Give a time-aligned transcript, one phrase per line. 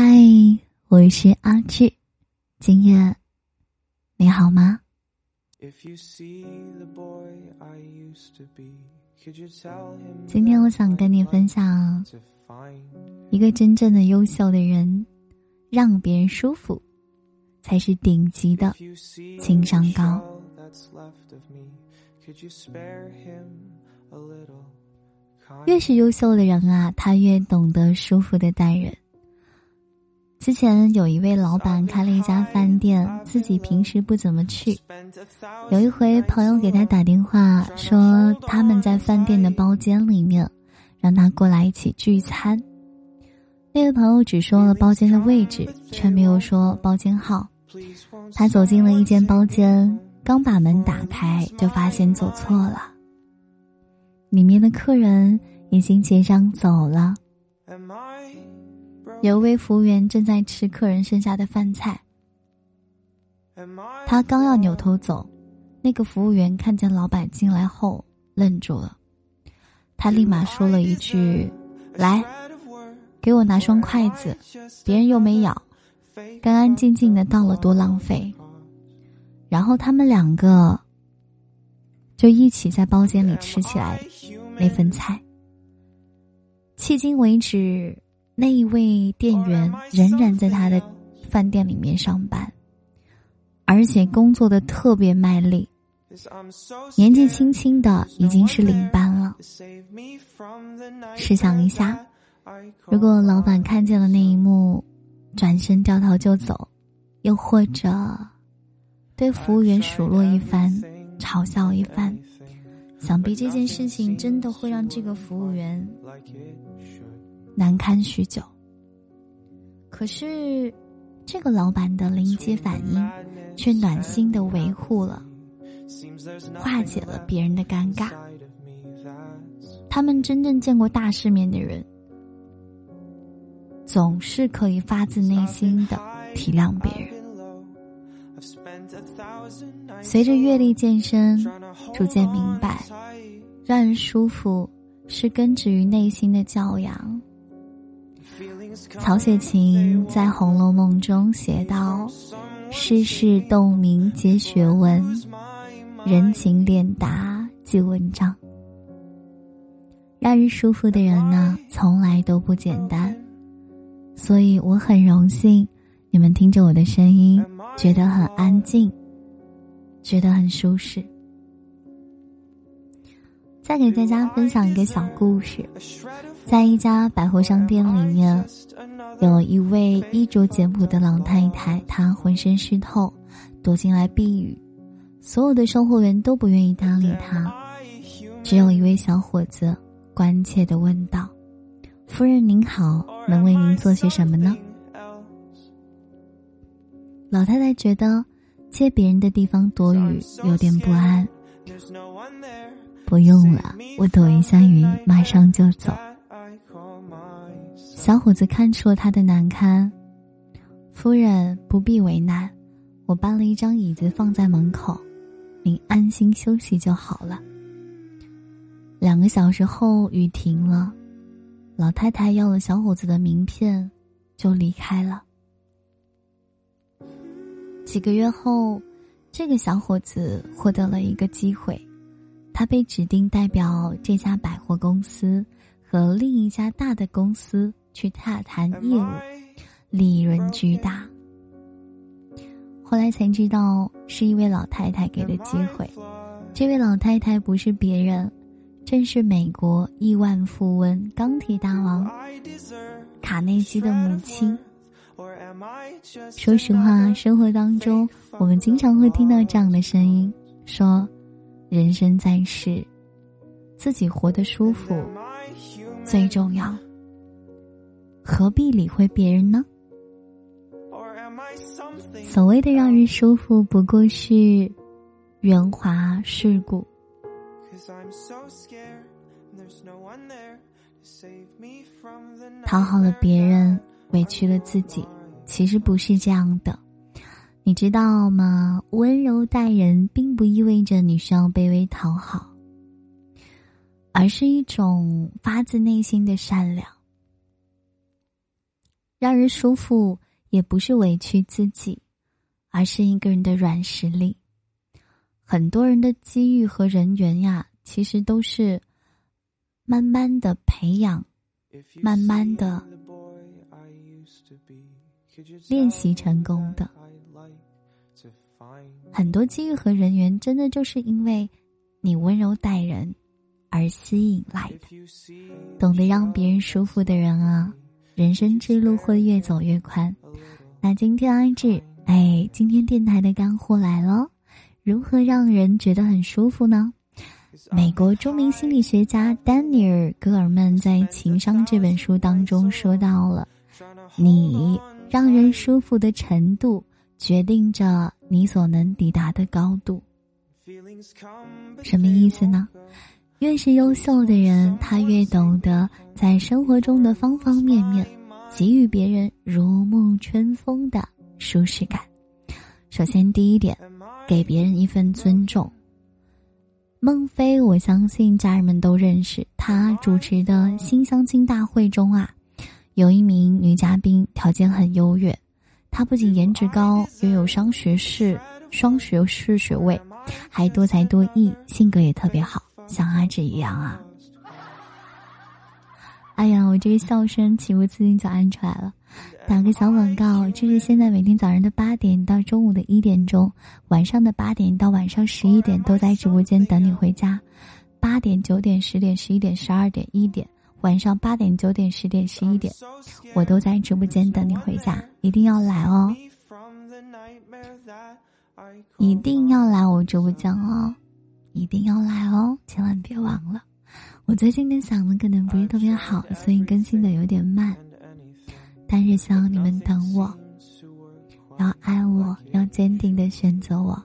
[0.00, 0.04] 嗨，
[0.86, 1.92] 我是阿志，
[2.60, 3.16] 今夜
[4.16, 4.78] 你好吗？
[10.24, 12.04] 今天我想跟你分享，
[13.32, 15.04] 一个真正的优秀的人，
[15.68, 16.80] 让别人舒服，
[17.60, 18.72] 才是顶级的
[19.40, 20.22] 情商高。
[25.66, 28.96] 越是优秀的人啊，他越懂得舒服的待人。
[30.40, 34.78] 之前有一位老板开了一家饭店，自己平时不怎么去。
[35.70, 40.48] 有一回，朋友给他打电话说他们在饭店的包间里面，
[41.00, 42.62] 让他过来一起聚餐。
[43.72, 47.46] 那位朋友只说了包间的位置，却没有说包间号。
[48.32, 52.90] 他走进了一间包间，刚把门打开，就发现走错了。
[54.30, 55.38] 里面的客人
[55.70, 57.14] 已经结账走了。
[59.22, 62.00] 有位服务员正在吃客人剩下的饭菜，
[64.06, 65.28] 他刚要扭头走，
[65.82, 68.96] 那个服务员看见老板进来后愣住了，
[69.96, 71.50] 他立马说了一句
[71.94, 72.24] ：“来，
[73.20, 74.36] 给我拿双筷子，
[74.84, 75.62] 别人又没咬，
[76.14, 78.32] 干干净净的倒了多浪费。”
[79.48, 80.78] 然后他们两个
[82.16, 84.00] 就一起在包间里吃起来
[84.58, 85.20] 那份菜。
[86.76, 87.96] 迄今为止。
[88.40, 90.80] 那一位店员仍然在他的
[91.28, 92.52] 饭店里面上班，
[93.64, 95.68] 而且工作的特别卖力，
[96.96, 99.34] 年纪轻轻的已经是领班了。
[101.16, 101.98] 试想一下，
[102.86, 104.84] 如果老板看见了那一幕，
[105.36, 106.68] 转身掉头就走，
[107.22, 107.92] 又或者
[109.16, 110.72] 对服务员数落一番、
[111.18, 112.16] 嘲笑一番，
[113.00, 115.84] 想必这件事情真的会让这个服务员。
[117.58, 118.40] 难堪许久。
[119.90, 120.72] 可是，
[121.26, 123.10] 这个老板的临机反应，
[123.56, 125.20] 却暖心的维护了，
[126.54, 128.12] 化解了别人的尴尬。
[129.90, 131.84] 他们真正见过大世面的人，
[133.84, 135.98] 总是可以发自内心的
[136.36, 137.12] 体谅别人。
[140.00, 141.44] 随着阅历渐深，
[141.92, 142.84] 逐渐明白，
[143.64, 144.70] 让人舒服
[145.08, 147.20] 是根植于内心的教养。
[148.74, 152.06] 曹雪芹在《红楼梦》中写道
[152.70, 155.02] ：“世事洞明皆学问，
[156.04, 158.34] 人情练达即文章。”
[160.20, 163.14] 让人舒服的人呢，从来都不简单。
[164.14, 165.66] 所以我很荣幸，
[166.10, 167.44] 你们听着我的声音，
[167.76, 168.92] 觉得很安静，
[170.02, 171.04] 觉得很舒适。
[173.68, 175.62] 再给大家分享一个小故事，
[176.46, 178.42] 在一家百货商店里面，
[179.20, 183.12] 有一位衣着简朴的老太太，她浑身湿透，
[183.62, 184.58] 躲进来避雨，
[185.20, 187.52] 所有的售货员都不愿意搭理她，
[188.42, 189.76] 只有一位小伙子
[190.14, 191.28] 关切的问道
[192.08, 194.56] ：“夫人您好，能为您做些什么呢？”
[197.28, 198.24] 老太太觉得
[198.70, 201.28] 借别人的地方躲雨有点不安。
[203.08, 205.90] 不用了，我躲一下雨，马上就走。
[207.74, 209.90] 小伙子看出了他的难堪，
[210.92, 212.50] 夫人不必为难，
[213.06, 215.00] 我搬了一张椅子放在门口，
[215.62, 217.40] 您安心休息就好了。
[218.98, 220.92] 两个小时后，雨停了，
[221.76, 223.90] 老太太要了小伙子的名片，
[224.36, 225.22] 就离开了。
[227.86, 228.78] 几个月后，
[229.32, 231.82] 这个小伙子获得了一个机会。
[232.58, 235.46] 他被指定代表这家百货公司
[235.88, 239.06] 和另一家大的公司去洽谈业务，
[239.90, 241.06] 利润巨大。
[242.82, 245.88] 后来才知道是一位老太太给的机会，
[246.52, 248.28] 这位老太太不是别人，
[248.84, 252.10] 正是美国亿万富翁、钢铁大王
[253.22, 254.58] 卡内基的母亲。
[256.32, 260.34] 说实话，生活当中我们经常会听到这样的声音，
[260.66, 261.08] 说。
[261.68, 262.82] 人生在世，
[263.76, 264.94] 自己活得舒服
[266.02, 266.74] 最重要，
[268.24, 269.64] 何必理会别人呢？
[272.24, 274.70] 所谓的让人舒服，不过是
[275.40, 276.86] 圆滑世故。
[282.64, 283.78] 讨好了别人，
[284.12, 285.06] 委屈了自己，
[285.44, 286.78] 其实不是这样的。
[287.68, 288.82] 你知道吗？
[288.92, 292.50] 温柔待人并不意味着你需要卑微讨好，
[294.12, 296.88] 而是一种发自内心的善良。
[299.18, 300.18] 让人舒服
[300.48, 302.00] 也不是委屈自己，
[302.70, 304.34] 而是一个人的软实力。
[305.44, 308.80] 很多人的机遇和人缘呀，其实都是
[309.84, 311.22] 慢慢的培养，
[312.00, 312.82] 慢慢的
[315.68, 316.90] 练习成功的。
[319.12, 321.48] 很多机遇和人缘，真的就是因为
[322.00, 323.14] 你温柔待人
[323.70, 324.96] 而吸引来的。
[325.78, 327.72] 懂得让别人舒服的人啊，
[328.14, 330.14] 人生之路会越走越宽。
[330.80, 334.28] 那今天安志，哎，今天电台的干货来了，
[334.82, 336.92] 如何让人觉得很舒服呢？
[337.72, 343.48] 美国著名心理学家丹尼尔·戈尔曼在《情商》这本书当中说到了，
[344.16, 344.78] 你
[345.10, 346.84] 让人舒服的程度。
[347.18, 350.02] 决定着你所能抵达的高度。
[351.82, 352.68] 什么意思呢？
[353.40, 358.06] 越是优秀的人，他越懂得在生活中的方方面面
[358.56, 361.06] 给予别人如沐春风的
[361.38, 362.00] 舒适感。
[362.90, 363.76] 首先，第一点，
[364.26, 365.70] 给别人一份尊重。
[367.00, 372.28] 孟非，我相信家人们都认识，他主持的新相亲大会中啊，
[372.94, 375.38] 有一名女嘉宾条件很优越。
[375.90, 378.38] 他不仅颜值高，拥有双学士、
[378.70, 380.00] 双学士学位，
[380.48, 384.00] 还多才多艺，性格也特别好，像阿志一样啊！
[386.36, 388.92] 哎呀，我这个笑声情不自禁就按出来了。
[389.48, 393.50] 打个小广告，这是现在每天早上的八点到中午的一点钟，
[393.88, 397.40] 晚上的八点到晚上十一点都在直播间等你回家。
[397.98, 400.46] 八点、九点、十点、十一点、十二点、一点。
[400.82, 402.72] 晚上八点、九点、十点、十一点，
[403.34, 406.14] 我都在直播间等你回家，一定要来哦！
[408.98, 410.94] 一定要来我直播间哦！
[411.52, 412.56] 一定要来哦！
[412.66, 413.62] 千万别忘了，
[414.26, 417.76] 我最近的嗓子可能不是特别好，所以更新的有点慢，
[418.86, 420.32] 但是希望你们等我，
[421.58, 424.00] 要爱我，要坚定的选择我。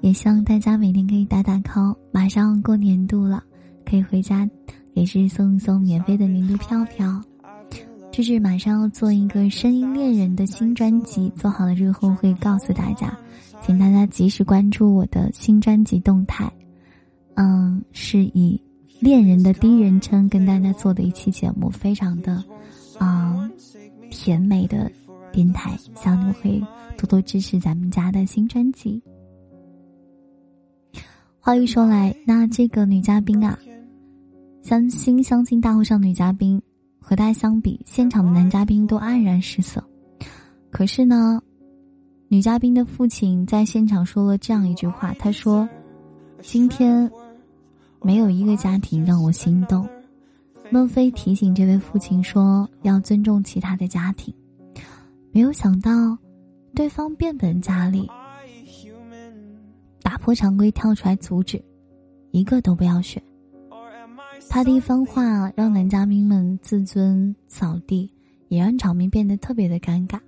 [0.00, 1.96] 也希望大家每天可以打打 call。
[2.10, 3.44] 马上过年度了，
[3.86, 4.48] 可以回家
[4.94, 7.22] 也是送一送免费的年度票票。
[8.10, 13.16] 这是马上要做一个声音恋人的新专辑，做好了之后会告诉大家，
[13.62, 16.52] 请大家及时关注我的新专辑动态。
[17.34, 18.60] 嗯，是以
[18.98, 22.42] 恋人的第一人称跟大家做的一期节目，非常的。
[23.00, 23.50] 啊，
[24.10, 24.90] 甜美的
[25.32, 26.62] 电台，希望你会
[26.98, 29.02] 多多支持咱们家的新专辑。
[31.40, 33.58] 话又说来，那这个女嘉宾啊，
[34.62, 36.60] 相亲相亲大会上女嘉宾
[37.00, 39.82] 和她相比，现场的男嘉宾都黯然失色。
[40.70, 41.40] 可是呢，
[42.28, 45.66] 女嘉宾的父亲在现场说了这样一句话，他说
[46.42, 47.10] ：“今天
[48.02, 49.88] 没有一个家庭让我心动。”
[50.72, 54.32] 孟非提醒这位父亲说：“要尊重其他的家庭。”
[55.32, 56.16] 没有想到，
[56.74, 58.08] 对方变本加厉，
[60.00, 61.60] 打破常规，跳出来阻止，
[62.30, 63.20] 一个都不要选。
[64.48, 68.08] 他的一番话让男嘉宾们自尊扫地，
[68.48, 70.20] 也让场面变得特别的尴尬。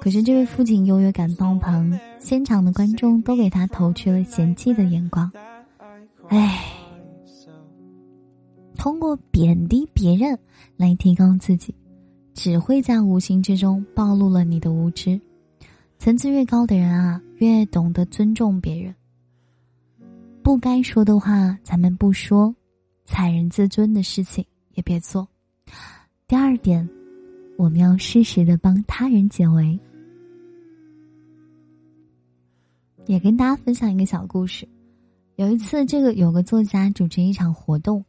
[0.00, 5.32] 可是这位父亲优越感爆棚，现场的观众都给他投去了嫌弃的眼光。
[6.28, 6.75] 唉。
[8.86, 10.38] 通过贬低别人
[10.76, 11.74] 来提高自己，
[12.34, 15.20] 只会在无形之中暴露了你的无知。
[15.98, 18.94] 层次越高的人啊，越懂得尊重别人。
[20.40, 22.54] 不该说的话咱们不说，
[23.04, 25.26] 踩人自尊的事情也别做。
[26.28, 26.88] 第二点，
[27.56, 29.76] 我们要适时的帮他人解围。
[33.06, 34.64] 也跟大家分享一个小故事。
[35.34, 38.04] 有一次，这个有个作家主持一场活动。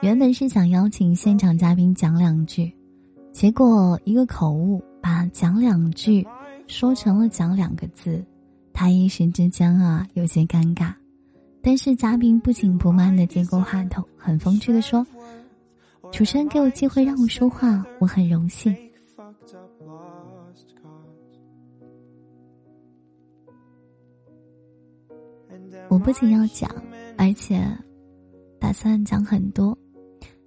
[0.00, 2.72] 原本是想邀请现场嘉宾讲两句，
[3.32, 6.26] 结果一个口误，把讲两句
[6.66, 8.24] 说成了讲两个字，
[8.72, 10.92] 他一时之间啊有些尴尬。
[11.62, 15.06] 但是嘉宾不紧不慢的接过话筒，很风趣的说
[16.10, 18.76] ：“主持人给我机会让我说话，我很荣幸。”
[25.88, 26.68] 我不仅要讲，
[27.16, 27.64] 而且
[28.62, 29.76] 打算讲很多。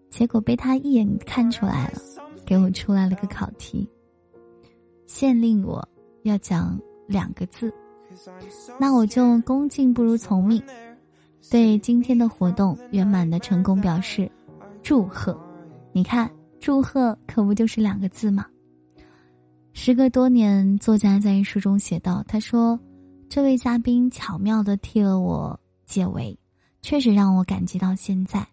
[0.09, 1.99] 结果被他一眼看出来了，
[2.45, 3.85] 给我出来了个考题，
[5.05, 5.85] 限令我
[6.23, 6.79] 要讲
[7.09, 7.73] 两个字，
[8.79, 10.63] 那我就恭敬不如从命，
[11.51, 14.31] 对今天的活动圆满的成功表示
[14.81, 15.37] 祝贺。
[15.91, 18.45] 你看，祝贺可不就是两个字吗？
[19.73, 22.79] 时隔多年，作家在书中写道：“他说，
[23.27, 26.39] 这位嘉宾巧妙的替了我解围，
[26.85, 28.47] 确实让我感激到现在。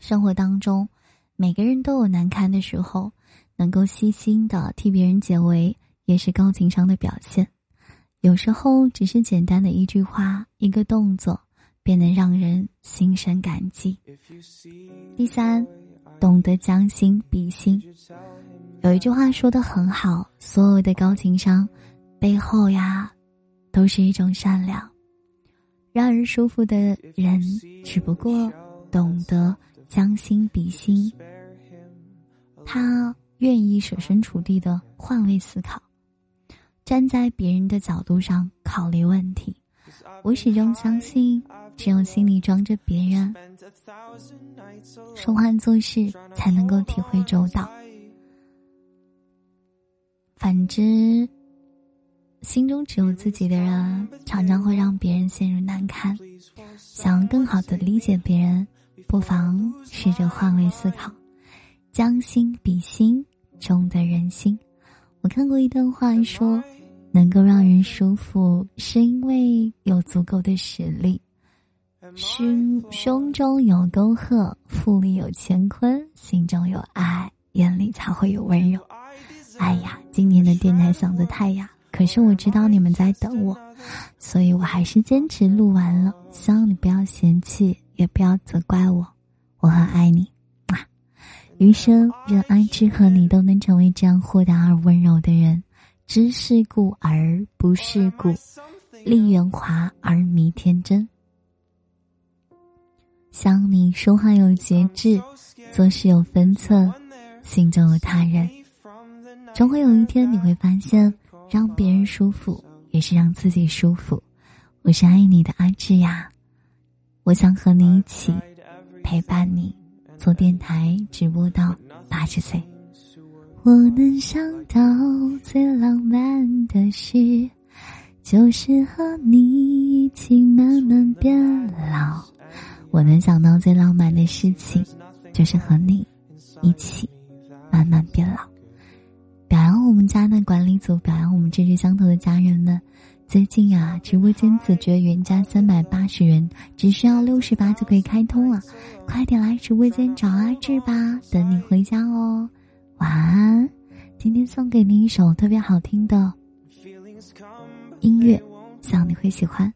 [0.00, 0.88] 生活当中，
[1.36, 3.12] 每个人都有难堪的时候，
[3.54, 7.46] 能够细心的替别人解围，也是高情商的表现。
[8.20, 11.40] 有时候，只是简单的一句话、一个动作，
[11.84, 13.96] 便能让人心生感激。
[15.16, 15.64] 第三，
[16.18, 17.80] 懂得将心比心。
[18.80, 21.68] 有一句话说的很好：所有的高情商
[22.18, 23.12] 背后呀。
[23.70, 24.91] 都是一种善良，
[25.92, 27.40] 让人舒服的人，
[27.84, 28.50] 只不过
[28.90, 29.54] 懂得
[29.88, 31.12] 将心比心。
[32.64, 35.82] 他愿意设身处地的换位思考，
[36.84, 39.54] 站在别人的角度上考虑问题。
[40.22, 41.42] 我始终相信，
[41.76, 43.34] 只有心里装着别人，
[45.14, 47.68] 说话做事才能够体会周到。
[50.36, 51.28] 反之。
[52.42, 56.18] 心中只有自己的人，常常会让别人陷入难堪。
[56.76, 58.66] 想要更好的理解别人，
[59.06, 61.10] 不妨试着换位思考，
[61.92, 63.24] 将心比心，
[63.60, 64.58] 重得人心。
[65.20, 66.62] 我看过一段话，说
[67.12, 71.20] 能够让人舒服，是因为有足够的实力。
[72.16, 78.80] 胸胸中有沟壑，腹里有乾坤，心中有爱，眼里才会有温柔。
[79.58, 81.70] 哎呀，今年的电台嗓子太哑。
[81.92, 83.56] 可是我知道你们在等我，
[84.18, 86.12] 所以我还是坚持录完了。
[86.32, 89.06] 希望你不要嫌弃，也不要责怪我，
[89.60, 90.26] 我很爱你。
[90.68, 90.80] 啊，
[91.58, 95.62] 余生愿安之和你都能成为这样豁达而温柔的人，
[96.06, 98.34] 知世故而不世故，
[99.04, 101.06] 立圆滑而迷天真。
[103.30, 105.20] 想你说话有节制，
[105.70, 106.90] 做事有分寸，
[107.42, 108.48] 心中有他人。
[109.54, 111.12] 终会有一天你会发现。
[111.50, 114.22] 让别人舒服，也是让自己舒服。
[114.82, 116.28] 我是爱你的阿志呀，
[117.22, 118.34] 我想和你一起
[119.04, 119.74] 陪伴你，
[120.18, 121.74] 做电台直播到
[122.08, 122.62] 八十岁。
[123.62, 124.80] 我能想到
[125.42, 127.48] 最浪漫的事，
[128.22, 132.24] 就是和你一起慢慢变老。
[132.90, 134.84] 我能想到最浪漫的事情，
[135.32, 136.06] 就是和你
[136.60, 137.08] 一起
[137.70, 138.51] 慢慢变老。
[139.92, 142.80] 我们家的管理组，表扬我们志趣相投的家人们。
[143.28, 148.58] 最近啊，直播间子爵原价三百八十元，只需要六十八就可以开通了，
[149.06, 150.94] 快点来直播间找阿志吧，
[151.30, 152.48] 等你回家哦。
[152.96, 153.68] 晚安，
[154.16, 156.32] 今天送给你一首特别好听的
[158.00, 158.42] 音乐，
[158.80, 159.70] 希望你会喜欢。